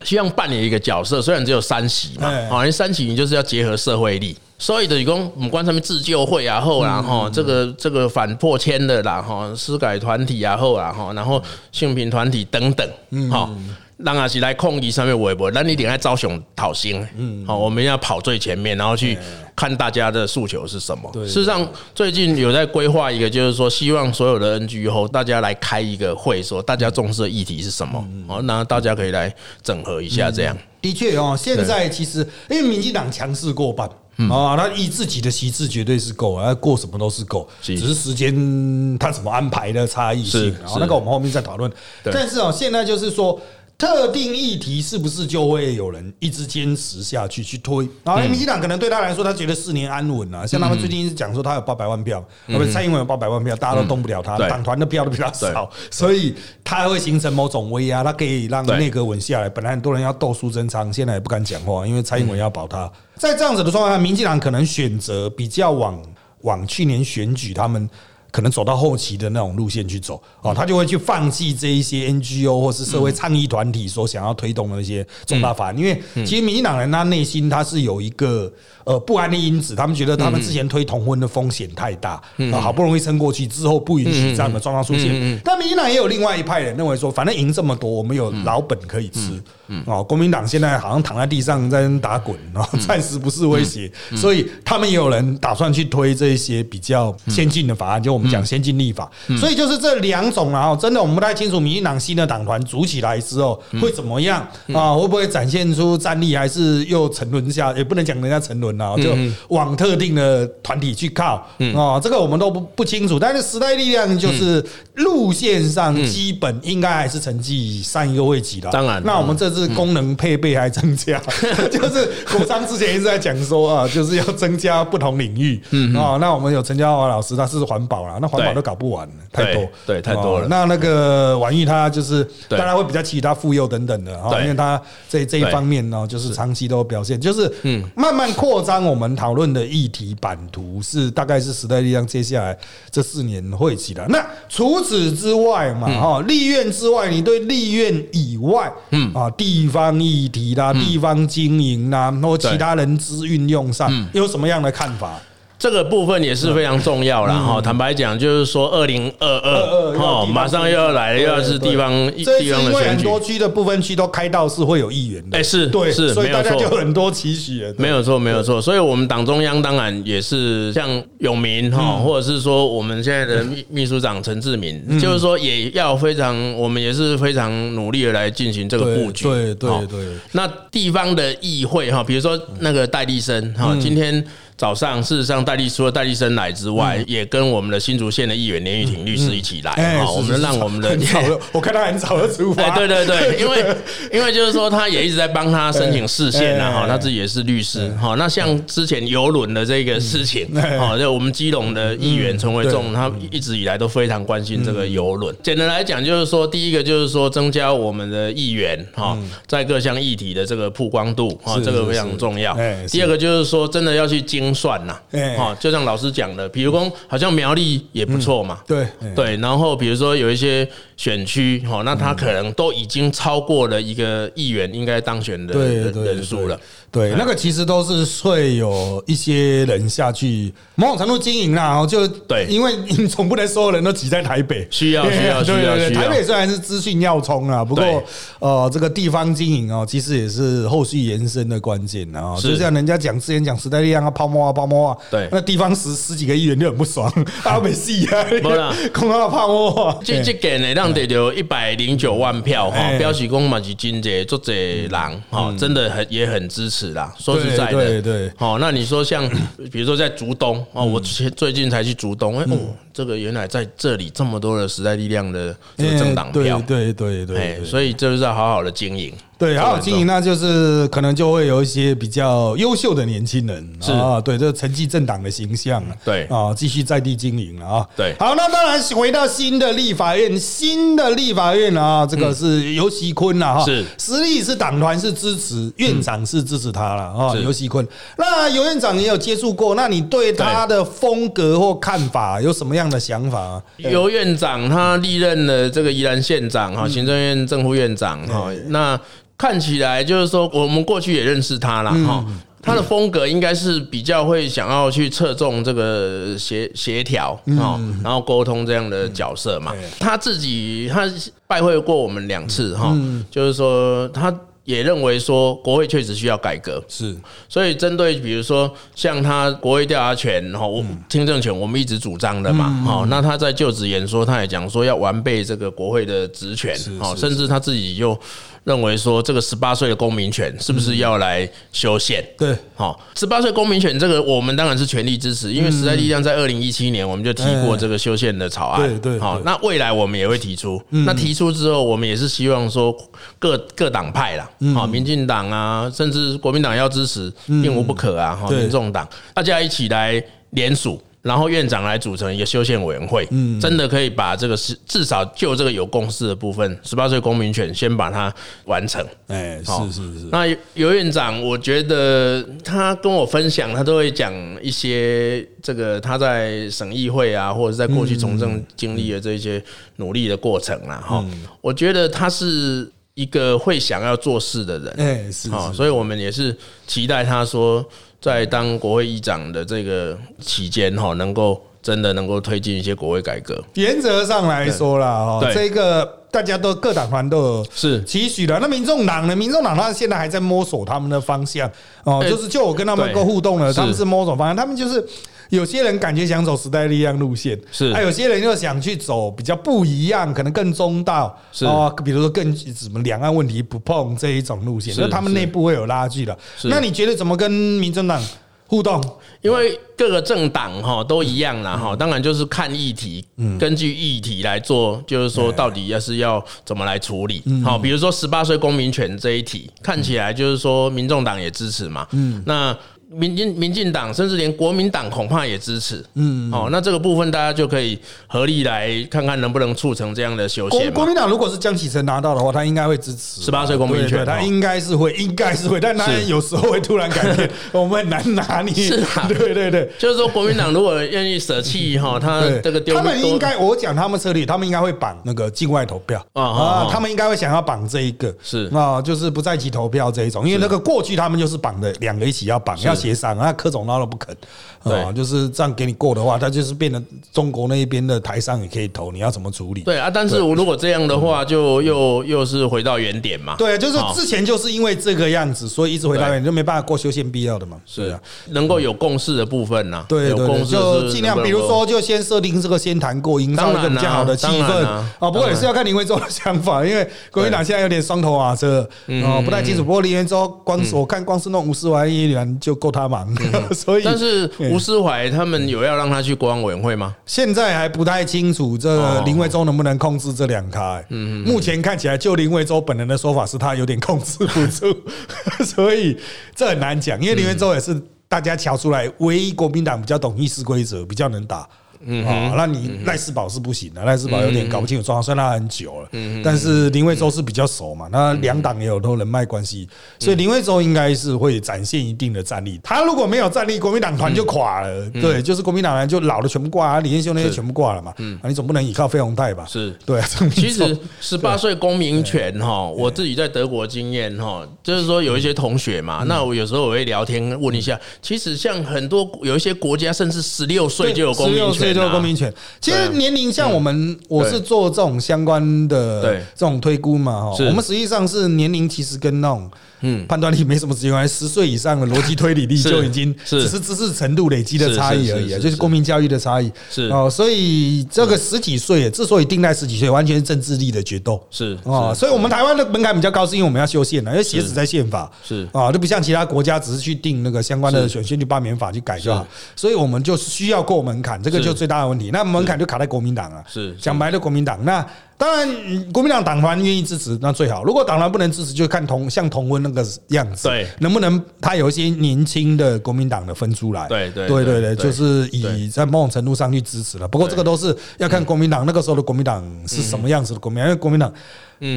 [0.03, 4.37] 希望扮演一个角色，虽然只有三席嘛，哎哦，因为三席你就是要结合社会力。
[4.57, 12.89] 所以的是讲，不管他们自救会啊，后然后这个这个反破迁的啦，哈，私改团体啊，后然后然后性平团体等等，
[13.31, 13.51] 哈，
[13.97, 19.19] 让阿是来控议上面微博，那你点爱招雄讨薪，嗯，好，我们要跑最前面，然后去
[19.57, 21.11] 看大家的诉求是什么。
[21.27, 30.57] 事实上，最近有在规划一个，就是说希望所有的 NGO 大家来开一个会，说大家重视的议题是什么，哦，那大家可以来整合一下，这样。
[30.81, 33.91] 的确哦，现在其实因为民进党强势过半。
[34.31, 41.71] 啊，他以自己的席次绝对是够啊，过什么都是够，只是时间他怎么安排的差异性是，然后那个我们后面再讨论。
[42.03, 43.41] 但是哦，现在就是说。
[43.77, 47.89] 特定议题是不是就会有人一直坚持下去去推？
[48.05, 50.47] 然后民进党可能对他来说，他觉得四年安稳啊。
[50.47, 59.49] 像他们最近一直讲说他有八百万票，不是蔡英文有八百万票，大家都动不了他，对党团的票都比较少，所以他会形成某种威压，他可以让对内阁稳下来。
[59.49, 62.91] 本来很多人要斗苏贞昌，现在也不敢讲话，因为蔡英文要保他。
[63.17, 66.01] 在这样子的状况下，民进党可能选择比较往
[66.43, 67.91] 往去年选举他们。
[68.35, 78.53] 可能走到后期的那种路线去走哦，他就会去放弃这一些 NGO 或是社会倡议团体所想要推动的一些重大法案，因为其实民进党人他内心他是有一个
[78.85, 82.21] 呃不安的因子，他们觉得他们之前推同婚的风险太大，
[82.53, 85.41] 啊，好不容易撑过去之后不允许这样的状况出现。
[85.45, 89.43] 但民进党也有另外一派人认为说，反正赢这么多，我们有老本可以吃。
[89.87, 99.11] 哦，国民党现在好像躺在地上在那打滚，然后暂时不是威胁，所以他们也有人打算去推这一些比较先进的法案，就我们讲先进立法。
[99.39, 104.95] 所以就是这两种啊，哦真的我们不太清楚，民进党新的党团组起来之后会怎么样啊？
[104.95, 107.73] 会不会展现出战力，还是又沉沦下？
[107.73, 109.15] 也不能讲人家沉沦啊，就
[109.49, 113.19] 往特定的团体去靠啊，这个我们都不不清楚。
[113.19, 118.71] 但是时代力量就是路线上基本应该还是成绩上一个位置的。
[118.71, 121.21] 当然那我们这次功能配备还增加，
[121.71, 125.61] 就是国商之前一直在讲说啊，就是要增加不同领域。
[125.71, 130.45] 嗯啊，那我们有陈嘉华老师，他是环保啦，那环保都搞不完，太多，对对太多了。
[130.45, 132.59] 哦那那个婉玉他就是对。
[132.59, 137.83] 大家会比较期待妇幼等等的啊，因为他这这一方面呢，就是长期都表现，就是嗯。
[137.97, 142.59] 慢慢扩张我们讨论的议题版图，是大概是时代力量接下来
[142.91, 144.05] 这四年会起的。
[144.09, 155.21] 那除此之外嘛，嗯哈，立院之外，你对立院以外，嗯啊，地方议题啦、地方经营啦，或其他人资运用上，嗯有什么样的看法？
[155.65, 157.33] 这个部分也是非常重要啦。
[157.37, 157.59] 哈。
[157.59, 168.61] 坦白讲，就是说二零二22二哈，要地方马上又要来，又要是地方地方的选举，很多区的部分区都开到是会有议员的，哎是对，是所以大家就很多期许了，没有错，没有错。
[168.61, 172.05] 所以，我们党中央当然也是像永明哈，嗯。
[172.05, 179.25] 或者是说我们现在的秘 秘书长陈志敏，就是说也要非常，我们也是非常努力的来进行这个布局。
[179.25, 179.83] 对对哈。
[179.89, 180.05] 对。
[180.05, 183.55] 对，那地方的议会哈，比如说那个戴立生嗯。
[183.55, 184.23] 哈，今天
[184.57, 190.97] 早上事实上戴立除了戴立生来之外，也跟我们的新竹县的议员连玉婷律师一起来哈，嗯哎是我们让我们的
[191.53, 193.77] 我看他很早就出发，哎，对对对， 因为
[194.13, 198.15] 因为就是说，他也一直在帮他申请视线啊，哎哈，他自己也是律师，哈。
[198.17, 200.79] 那像之前游轮的这个事情，哎。
[200.79, 202.95] 哈，就我们基隆的议员陈维仲，对。
[202.95, 205.35] 他一直以来都非常关心这个游轮。
[205.43, 212.57] 简单来讲，就是说，第一个就是说，增加我们的议员哈，在各项议题的这个曝光度，哈，是这个非常重要。
[212.91, 215.37] 第二个就是说，真的要去精算呐，哎。
[215.37, 218.83] 哈，就像老师讲的，比如说好像苗栗也不错嘛，对。
[219.01, 226.59] 哎对，然后比如说有一些选区，哈，那他可能都已经超过了一个议员应该当选的人数了。
[226.91, 232.47] 对，那个其实都是会有一些人下去某种程度经营啦，哦，就对。
[232.49, 236.01] 因为你总不能所有人都挤在台北，需要 需要需要需要。
[236.01, 237.91] 台北虽然是资讯要冲啊，不对。
[237.91, 238.05] 过
[238.39, 242.37] 呃，这个地方经营哦，其实也是后续延伸的关键啊。
[242.37, 242.51] 是。
[242.51, 245.29] 就像人家讲之前讲时代力量啊，泡沫啊，泡沫啊，对。
[245.33, 248.73] 那地方十十几个议员就很不爽， 啊，没戏啊，没啦。
[248.95, 257.13] 空到泡沫啊，这这个呢，让得有一百零九万票哈哎，表示公嘛是金姐做这人哈，真的很也很支持啦。
[257.19, 257.73] 说实在的。
[257.73, 258.33] 对的，对。
[258.37, 259.27] 好，那你说像
[259.73, 262.59] 比如说在竹东哦，我前最近才去竹东，哎哦，
[262.93, 266.59] 这个原来在这里这么多的时代力量的这个政党票。
[266.59, 269.15] 哎，对对对哎对，，所以这就是要好好的经营。
[269.37, 273.93] 对，好好经营，那就是可能就会有一些比较优秀的年轻人是。
[273.93, 276.25] 啊，对，这成绩政党的形象啊，对。
[276.25, 277.87] 啊，继续在地经营了啊。
[277.97, 278.15] 对。
[278.19, 283.85] 好，那当然回到新的立法院，新的立法院啊，这个是尤熙坤了哈，是。
[283.99, 287.87] 实力是党团是支持，院长是支持他了啊，尤熙坤。
[288.17, 293.63] 那尤院长也有接触过，那你对他的风格或看法有什么样的想法？
[293.79, 296.77] 尤院长他历任了这个宜兰县长嗯。
[296.77, 298.99] 哈，行政院正副院长哈，那
[299.37, 302.25] 看起来就是说，我们过去也认识他了哈。
[302.63, 309.75] 他的风格应该是比较会想要去侧重这个协协调啊，然后沟通这样的角色嘛。
[310.01, 311.11] 他自己他
[311.47, 312.97] 拜会过我们两次哈，
[313.31, 314.35] 就是说他。
[314.65, 317.15] 也认为说国会确实需要改革，是，
[317.51, 328.19] 所以针对比如说像他国会调查权，然后听证权，我们一直主张的嘛，好，那他在就职演说，他也讲说要完备这个国会的职权，好，甚至他自己就。
[328.65, 332.25] 认为说这个十八岁的公民权是不是要来修宪？
[332.37, 342.95] 对，好，十八岁公民权这个我们当然是全力支持，因为时代力量在二零一七年我们就提过这个修宪的草案，对对，好，那未来我们也会提出，那提出之后，我们也是希望说
[343.39, 351.01] 各各党派啦，好，民进党啊，甚至国民党要支持，并无不可啊，哈，民众党大家一起来联署。
[351.25, 358.31] 然后院长来组成一个修宪委员会，嗯，真的可以把这个是至少就这个有共识的部分，十八岁公民权先把它
[358.67, 359.03] 完成。
[359.29, 360.27] 哎，是是是。
[360.31, 364.31] 那尤院长，我觉得他跟我分享，他都会讲
[364.63, 369.65] 一些这个他在省议会啊，或者在过去从政经历的这些
[369.97, 371.03] 努力的过程啦。
[371.03, 371.25] 哈，
[371.63, 374.95] 我觉得他是一个会想要做事的人。
[374.99, 376.55] 哎，是啊，所以我们也是
[376.87, 377.83] 期待他说。
[378.25, 383.63] 在当国会议长的这个期间，哈，能够真的能够推进一些国会改革。
[383.75, 388.59] 原则上来说啦，哦，这个大家都各党团都有是期许的。
[388.61, 389.37] 那民众党呢？
[389.37, 391.71] 民众党他现在还在摸索他们的方向
[392.05, 395.07] 哦，就是就我跟他们够互动了，他们是摸索方向，他们就是。
[395.55, 406.37] 有些人感觉想走时代力量路线，是；还有些人又想去走比较不一样，可能更中道，是啊，比如说更什么两岸问题不碰这一种路线，那他们内部会有拉锯的。
[406.65, 408.23] 那你觉得怎么跟民政党
[408.67, 409.03] 互动？
[409.43, 413.25] 因为各个政党哈都一样啦哈，当然就是看议题，
[413.59, 417.43] 根据议题来做，就是说到底要是要怎么来处理。
[417.63, 422.77] 好，比如说十八岁公民权这一题，看起来就是说民众党也支持嘛，嗯，那。
[423.11, 430.93] 民进民进党甚至连国民党恐怕也支持，嗯，哦，那这个部分大家就可以合力来看看能不能促成这样的修宪。
[430.93, 438.75] 国民党如果是江启臣拿到的话，他应该会支持十八岁公民权，他应该是会，应该是会，但他有时候会突然改变，我们很难拿捏。
[438.75, 446.25] 是啊， 对对对，就是说国民党如果愿意舍弃哈，他这个他们应该我讲他们策略，他们应该会绑那个境外投票。
[446.33, 448.35] 啊，他们应该会想要绑这一个。
[448.43, 448.71] 是。
[448.75, 453.85] 啊，就是不在籍投票这一种，因为那个过去他们就是绑的两个一起要绑，要协商啊，柯总。
[453.87, 454.35] 那都不肯
[454.83, 457.05] 啊，就是这样给你过的话，他就是变成
[457.35, 459.83] 中国那一边的台商也可以投，你要怎么处理？
[459.83, 463.57] 对啊，但是我如果这样的话，就又又是回到原点嘛。
[463.59, 467.77] 对，就是之前就是因为这个样子，所以一直回到原点，就没办法过修宪必要的嘛。
[467.85, 475.07] 是啊，能够有共识的部分呢，对对，就尽量，比如说就先设定这个先谈过，营造一个比较好的气氛啊。
[475.19, 478.89] 不过也是要看林徽州的想法，因为国民党现在有点双头马车
[479.23, 479.85] 哦，不太清楚。
[479.85, 483.35] 不过林徽州光我看光是弄五十万亿元就够他忙。
[483.73, 487.17] 所以，但是吴思怀他们有要让他去国安委员会吗？
[487.25, 491.03] 现在还不太清楚，这林维洲能不能控制这两开？
[491.09, 494.95] 嗯，目前看起来，就林维洲本人的说法是他有点控制不住，
[495.65, 496.19] 所以
[496.55, 497.19] 这很难讲。
[497.21, 501.67] 因为林维洲也是大家瞧出来，唯一国民党比较懂议事规则，比较能打。
[502.07, 509.89] 嗯啊，那你赖世宝是不行的，赖世宝有点搞不清楚状况，虽然他很久了，嗯但是林慧州是比较熟嘛，那两党也有都人脉关系，
[510.19, 512.79] 所以林慧州应该是会展现一定的战力。
[512.83, 519.65] 他如果没有战力，国民党团就垮了，对，就是国民党团就老的全部挂，李彦秀那些全部挂了嘛，嗯，你总不能依靠费鸿泰吧？
[519.67, 519.95] 是。
[520.05, 531.94] 对，其实十八岁公民权哈，我自己在德国经验哈，就是说有一些同学嘛，那我有时候我会聊天问一下，其实像很多有一些国家，甚至十六岁就有公民权。
[531.95, 539.71] 就公民权，其实年龄像我们，我是做这种相关的这种推估嘛，哈，我们实际上是年龄其实跟那种。
[540.05, 541.35] 嗯，判断力没什么直接关系。
[541.35, 546.71] 十岁以上的逻辑推理力就已经只是知识程度累积的差异而已，就是公民教育的差异。
[546.91, 551.43] 是哦，所以这个十几岁之所以定在十几岁，完全是政治力的决斗。
[551.51, 555.31] 是啊，所以我们台湾的门槛比较高，是因为我们要修宪了，因为写死在宪法。
[555.43, 559.47] 是啊，就不像其他国家，只是去定那个相关的选选举罢免法去改就好。
[559.75, 562.31] 所以我们就需要过门槛，这个就最大的问题。
[562.31, 565.05] 那门槛就卡在国民党啊，是讲白了，国民党那。
[565.37, 567.85] 当然，国民党党团愿意支持，那最好。
[567.85, 574.07] 如果党团不能支持，就看同像同温那个样子，对，能不能他有一些年轻的国民党的分出来？
[574.09, 577.27] 对对对对对，就是以在某种程度上去支持了。
[577.27, 581.33] 不过这个都是要看国民党那个时候的国民党是什么样子的国民党，因为国民党。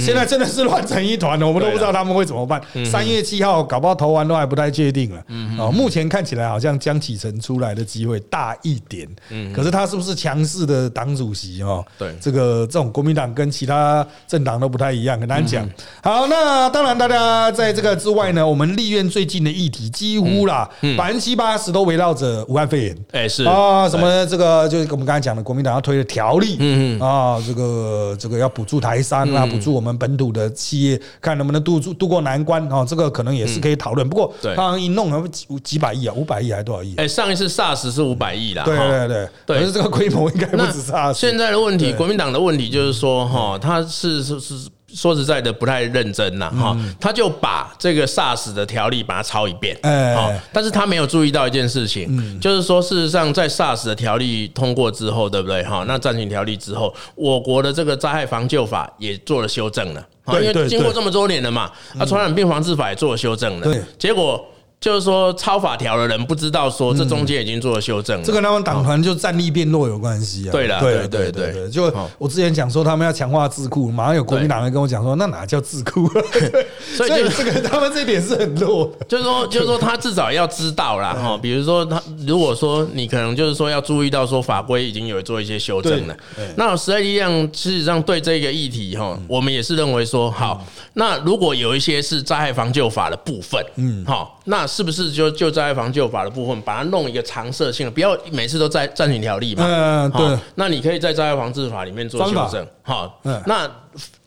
[0.02, 2.62] 现在真的是乱成一团了，我们都不知道他们会怎么办。
[2.84, 5.24] 三月七号搞不好投完都还不太确定了。
[5.58, 11.86] 哦，目前看起来好像江启臣出来的机会大一点，嗯，可是他是不是强势的党主席哦？
[11.98, 15.68] 对这个这种国民党跟其他政党都不太一样，很难讲。
[16.02, 22.98] 好，那当然大家在这个之外呢，我们立院最近的议题几乎啦，百分之七八十都围绕着武汉肺炎。
[23.12, 23.44] 哎是。
[23.44, 34.08] 啊，什么这个就是我们刚才讲的，国民党要推的条例，嗯啊，这个这个要补助台商啊，补助我们本土的企业，看能不能渡渡渡过难关啊，这个可能也是可以讨论。
[34.08, 34.56] 不过对。
[34.56, 36.96] 他好像一弄，几几百亿啊，五百亿还是多少亿？
[36.98, 39.30] 哎上一次 SARS 是五百亿啦，对对对。
[39.46, 39.60] 对。
[39.60, 41.14] 可是这个规模应该不止 SARS。
[41.14, 55.64] 现在的问题，国民党的问题就是说，哈，他是是是说实在的不太认真呐，哈，他就把这个 SARS 的条例把它抄一遍，哎好，但是他没有注意到一件事情，就是说，事实上在 SARS 的条例通过之后，对不对？
[55.64, 64.44] 哈，那暂停条例之后，我国的这个灾害防救法也做了修正了，哈因为经过这么多年了嘛，啊，传染病防治法也做了修正了，对结果。
[64.80, 68.24] 就是说，抄法条的人不知道说，这中间已经做了修正了。
[68.24, 70.52] 这跟他们党团就战力变弱有关系啊。
[70.52, 76.08] 对了对对对就我之前讲说他们要强化智库，马上有国民党人跟我讲说，那哪叫智库？
[76.96, 78.92] 所所以就这个他们这点是很弱。
[79.08, 81.38] 就是说，就是说，他至少要知道啦， 哈。
[81.42, 86.16] 比如说，他如果说你可能就是说要注意到说法规已经有做一些修正了
[86.56, 90.64] 那时代力量事实上对这个议题哈，我们也是认为说，好，
[90.94, 103.66] 那如果有一些是灾害防救法的部分，嗯，好，那是不是就就灾害防救法的部分，把它弄一个常设性的，不要每次都在暂停条例嘛，嗯，好对，那你可以在灾害防治法里面做修正，好嗯，那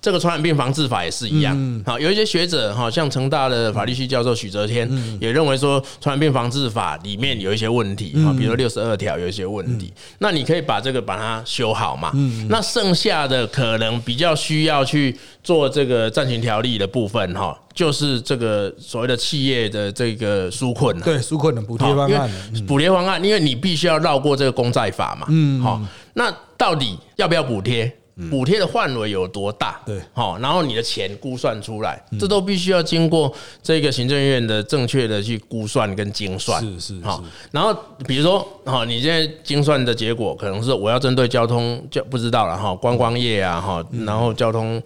[0.01, 4.91] 这个传染病防治法也是一样，好，有一些学者哈，像成大的法律系教授许哲天
[5.21, 12.12] 也认为说，传染病防治法里面有一些问题，哈，比如六十二条有一些问题，那你可以把这个把它修好嘛，
[12.49, 15.14] 那剩下的可能比较需要去
[15.45, 25.27] 做这个暂行条例的部分哈，就是这个所谓的企业的这个纾困啊，对，纾困的补贴方因案，为补贴方案，因为你必须要绕过这个公债法嘛。
[25.29, 25.79] 嗯，好，
[26.14, 27.95] 那到底要不要补贴？
[28.29, 29.81] 补贴的范围有多大？
[29.87, 36.61] 对好，然后你的钱估算出来，这都必须要经过这个行政院的正确的去估算跟精算。
[36.61, 37.75] 是是好，然后
[38.07, 44.83] 比如说，好，你现在精算的结果可能是我要针对交通，就不知道了哈，观光业啊哈，然后交通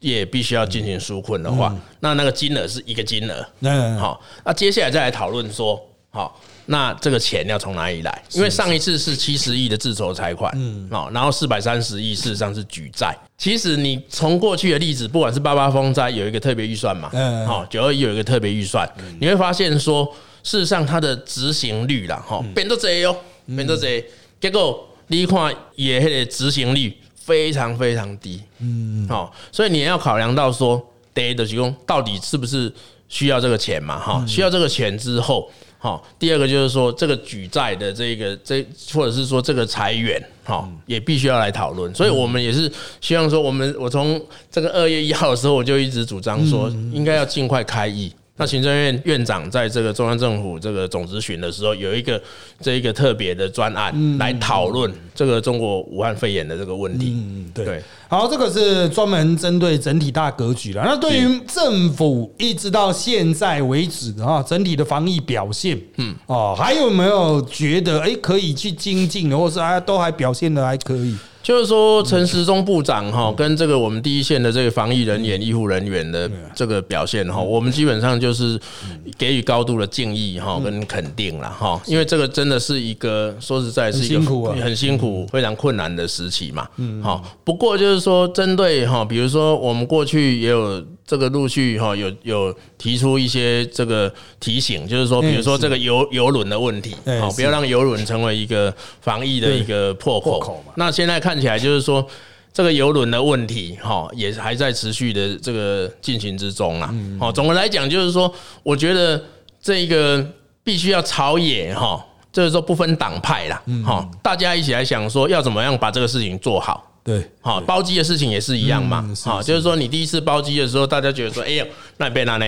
[0.00, 3.46] 业必须要进行纾困的话，那那个金额是一个金额。
[3.60, 5.80] 嗯，好，那接下来再来讨论说，
[6.14, 8.22] 好，那这个钱要从哪里来？
[8.32, 13.16] 因为上一次是七十亿的自筹财款，嗯，好，然后四百三十亿事实上是举债。
[13.38, 17.46] 其实你从过去的例子，不管是八八风灾有一个特别预算嘛，嗯。
[17.46, 18.86] 好，九二一有一个特别预算，
[19.18, 20.04] 你会发现说，
[20.42, 24.04] 事实上它的执行率啦，哈，变到这哟，变到这，
[24.38, 30.78] 结果你看也迄个执行率非常非常低，嗯，好，所以你也要考量到说，
[31.14, 32.70] 第一的提供到底是不是
[33.08, 35.50] 需要这个钱嘛，哈，需要这个钱之后。
[35.82, 38.64] 好，第二个就是说，这个举债的这个这，
[38.94, 41.92] 或者是说这个裁员，好，也必须要来讨论。
[41.92, 42.70] 所以我们也是
[43.00, 48.12] 希望说，我们我从这个二月一号的时候，我就一直主张说，应该要尽快开议。
[48.36, 52.20] 那行政院院长在这个中央政府这个总咨询的时候，有一个
[52.60, 57.12] 这一个特别的专案来讨论这个中国武汉肺炎的这个问题。
[57.14, 57.82] 嗯，对对。
[58.08, 60.82] 好，这个是专门针对整体大格局了。
[60.84, 71.16] 那对于政府一直到现在为止啊，整体的防疫表现，嗯，哦，还有没有觉得哎可以去精进的，或是啊都还表现的还可以？
[71.42, 78.58] 就是说，陈时中部长哈，跟这个我们第一线的这个防疫人员、医护人员的这个表现哈，我们基本上就是
[79.18, 86.68] 给予高度的敬意哈，跟肯定了哈，因为这个真的是一个说实在是一个很辛苦非常困难的时期嘛。
[87.02, 90.80] 好，不过就是说，针对哈，比如说我们过去也有
[91.12, 94.10] 这个陆续哈，有有提出一些这个
[94.40, 100.72] 提醒，就是说，比如说这个游游轮的问题，好，不要让游轮成为一个防疫的一个破口嘛。
[100.76, 102.02] 那现在看起来就是说，
[102.50, 106.94] 这个游轮的问题，哈，也还在持续的这个进行之中啊。
[107.20, 108.32] 好，总的来讲就是说，
[108.62, 109.22] 我觉得
[109.60, 110.26] 这个
[110.64, 112.02] 必须要朝野哈，
[112.32, 116.88] 就是说不分党派啦，哈，大家一起来想说要怎么样把这个事情做好。
[117.04, 119.08] 对，好，包机的事情也是一样嘛。
[119.24, 122.46] 好，就是说你第一次包机的时候，大家觉得说，哎呦，那边那呢，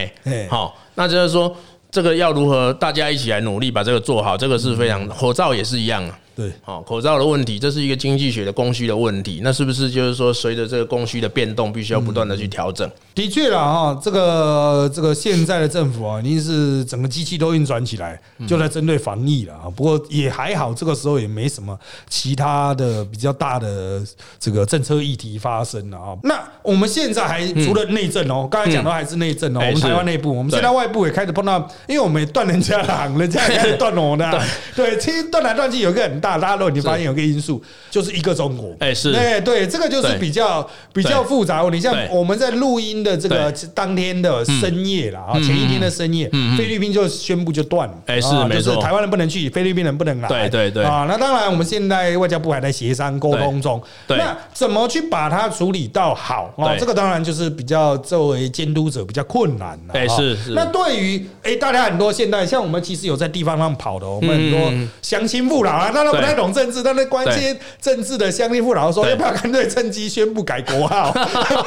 [0.49, 1.55] 好，那就是说
[1.91, 6.19] 这个要如何大家一起来努力把这个做好，这个是非常口罩也是一样啊。
[6.37, 12.89] 对，好，口罩的问题，这是一个经济学的供需的问题，那是不是就是说，随着这个供需的变动，必须要不断的去调整？
[13.15, 19.71] 的确啦，哈，这个这个现在的政府啊，已经是整个机器都运转起来，就在针对防疫了啊。
[19.77, 24.03] 不过也还好，这个时候也没什么其他的比较大的
[24.41, 26.17] 这个政策议题发生了啊。
[26.25, 31.57] 那我们现在还除了内政哦，刚才讲到还是内政哦，我们台湾内部，我们现在外部也开始碰到，
[31.87, 34.43] 因为我们也断人家行，人家也开始断我的。
[34.75, 37.63] 对，其实断来断去有一个很大，大家都已经发现有一个因素，
[37.93, 38.75] 就是一个中国。
[38.81, 41.63] 哎，是，哎，对，这个就是比较比较复杂。
[41.71, 47.95] 你像我们在录音的这个当天的深夜了啊，前一天的深夜，菲律宾就宣布就断了。
[48.07, 50.29] 哎，是，就是台湾人不能去，菲律宾人不能来。
[50.29, 50.83] 对对对。
[50.83, 53.81] 啊，那当然，我们现在外交部还在协商沟通中。
[54.09, 56.53] 那怎么去把它处理到好？
[56.57, 59.95] 哦，这个当然就是比较作为监督者比较困难了。
[59.95, 60.53] 哎，是是。
[60.53, 71.13] 那对于哎，大家很多现在像我们其实有在地方上跑的，我们很多乡亲父老啊，大家不太懂政治，但是关心政治的乡亲父老说，要不要干脆趁机宣布改国号？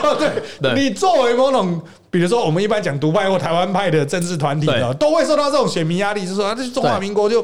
[0.62, 7.42] 对，你作为某种，比如说我们一般讲独派或台湾派的政治团体呢，都会受到这种选民压力，就是说啊，这中华民国就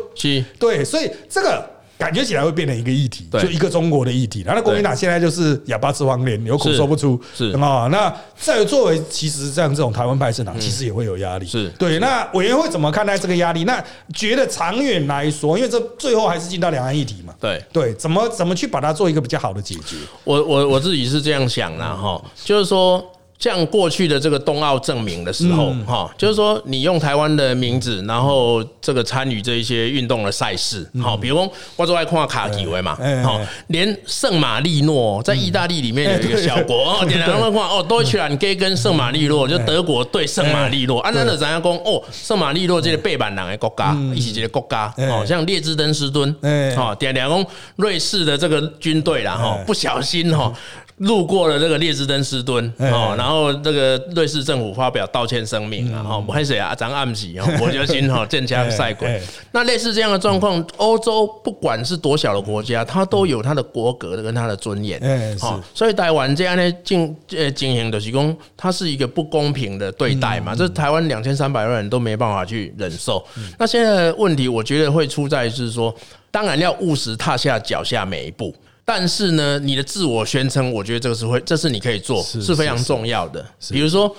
[0.59, 1.73] 对，所以这个。
[1.95, 4.43] 感觉起来会变成一个议题，就一个中国的议题。
[4.45, 7.87] 然后国民党现在就是哑巴吃黄连，有苦说不出，是啊。
[7.89, 11.45] 那在作为其实像这种台湾派政党，其实也会有压力。
[11.45, 11.99] 是对。
[11.99, 13.63] 那委员会怎么看待这个压力？
[13.63, 13.81] 那
[14.13, 17.33] 觉得长远来说，因为这最后还是进到两岸议题嘛。
[17.39, 19.95] 对对，怎么怎么去把它做一个比较好的解决？
[20.25, 23.01] 我我我自己是这样想的哈，就是说。
[23.39, 46.33] 像过去的这个冬奥证明的时候，哈，就是说你用台湾的名字，然后这个参与这一些运动的赛事，好，比如我做爱看卡几维嘛，好，连圣马力诺在意大利里面有一个小国哦，点两万块哦，多去了，你可以跟圣马力诺，就德国对圣马力诺，按照的咱家讲哦，圣马力诺这个背板人的国家，一起这个国家，哦，像列支敦斯敦，
[46.77, 50.53] 哦，点两公瑞士的这个军队啦，哈，不小心哈。
[50.97, 59.21] 路过了这个列支敦斯敦哦，然后这个瑞士政府发表道歉声明啊，哈，不谁啊，张暗喜哦，我就心哈，见枪赛鬼。
[59.51, 73.23] 那类似这样的状况，欧洲不管是多小的国家，它都有它的国格跟它的尊严，好，所以台湾这样呢进呃经营的提供，它是一个不公平的对待嘛，这台湾两千三百万人都没办法去忍受。
[73.57, 75.93] 那现在的问题，我觉得会出在是说，
[76.29, 78.53] 当然要务实踏下脚下每一步。
[78.85, 83.45] 但是呢，你的自我宣称，我觉得这个是会，这是你可以做，是非常重要的。
[83.69, 84.13] 比如说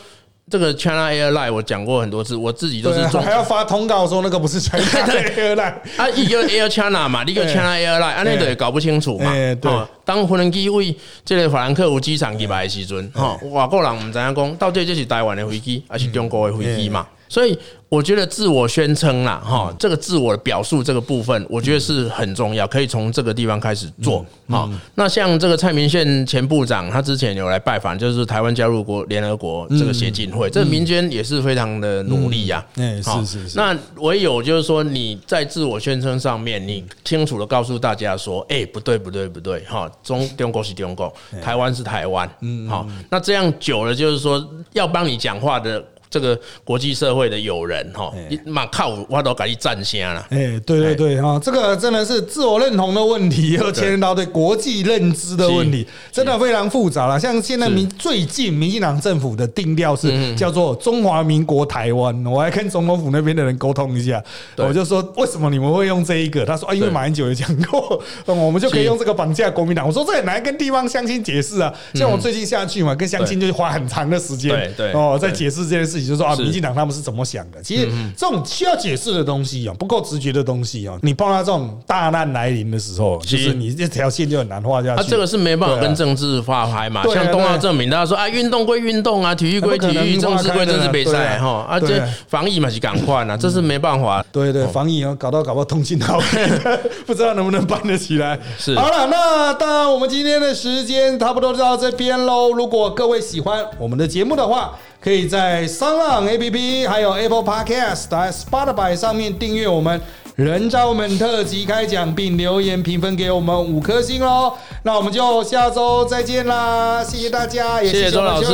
[0.51, 4.83] 这个 China Airline，我讲过很多次，我自己都是还要发通告说那个不是 China
[5.37, 9.31] Airline，啊，一个 Air China 嘛，一个 China Airline，啊，那个也搞不清楚嘛。
[9.61, 17.07] 对，当无人机为这个法兰克福机场入来的时阵，哈，外国人唔知影讲，到底这是台湾的飞机还是中国的飞机嘛？
[17.29, 17.59] 所以。
[17.95, 24.27] 我觉得自我宣称啦，哈，这个自我的表述这个部分，我觉得是很重要，可以从这个地方开始做。
[24.49, 32.67] 好，那像这个蔡明宪前部长，他之前有来拜访，就是台湾加入国联合国这个协进会，这民间也是非常的努力呀。
[32.75, 33.57] 哎，是是是。
[33.57, 42.29] 那唯有就是说你在自我宣称上面，你清楚的告诉大家说，哎，不对不对不对，哈，中中国是中国，台湾是台湾。
[42.41, 45.83] 嗯，好，那这样久了，就是说要帮你讲话的。
[46.15, 50.25] 这个国际社会的友人哈，马靠我都赶紧站先了。
[50.31, 57.19] 哎，对对对哈，这个真的是自我认同的问题，又牵连到对国际认知的问题，真的非常复杂了。
[57.19, 64.23] 像现在民最近民进党政府的定调是叫做中华民国台湾，我还跟总统府那边的人沟通一下，
[64.59, 66.47] 我就说为什么你们会用这一个？
[66.47, 69.85] 他说啊，因为马英九也讲过， 我们就可以用这个绑架国民党。
[69.85, 71.75] 我说这很难跟地方乡亲解释啊。
[71.93, 76.04] 像我最近下去嘛，跟乡亲就花很长的时间，对哦，在解释这件事情。
[76.07, 77.63] 就说啊，民进党他们是怎么想的？
[77.63, 85.01] 其实这种需要解释的东西啊，不够直觉的东西啊，你碰到这种大难来临的时候，其实你这条线就很难画下去。
[85.01, 87.03] 啊，这个是没办法跟政治发牌嘛。
[87.13, 91.67] 像冬奥证明，大家说啊，运动归运动啊，体育归体育，政治归政治比赛哈。
[91.69, 94.25] 啊，这防疫嘛是赶快啊，这是没办法。
[94.33, 96.21] 对对，防疫啊，搞到搞到通信到，
[97.07, 98.39] 不知道能不能办得起来。
[98.59, 102.53] 是好了，那当然我们今天的时间差不多就到这边喽。
[102.53, 110.01] 如果各位喜欢我们的节目的话，可以在三浪 A P P 还有 Apple Podcast、在 Spotify 上面订阅我们
[110.35, 114.55] 人渣们特辑开讲，并留言评分给我们五颗星喽。
[114.83, 117.05] 那我们就下周再见啦！
[117.05, 118.49] 谢谢大家，也谢谢周老师，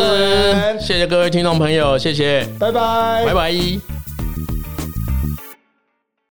[0.81, 4.00] 谢谢各位听众朋友，谢谢，拜拜，拜拜。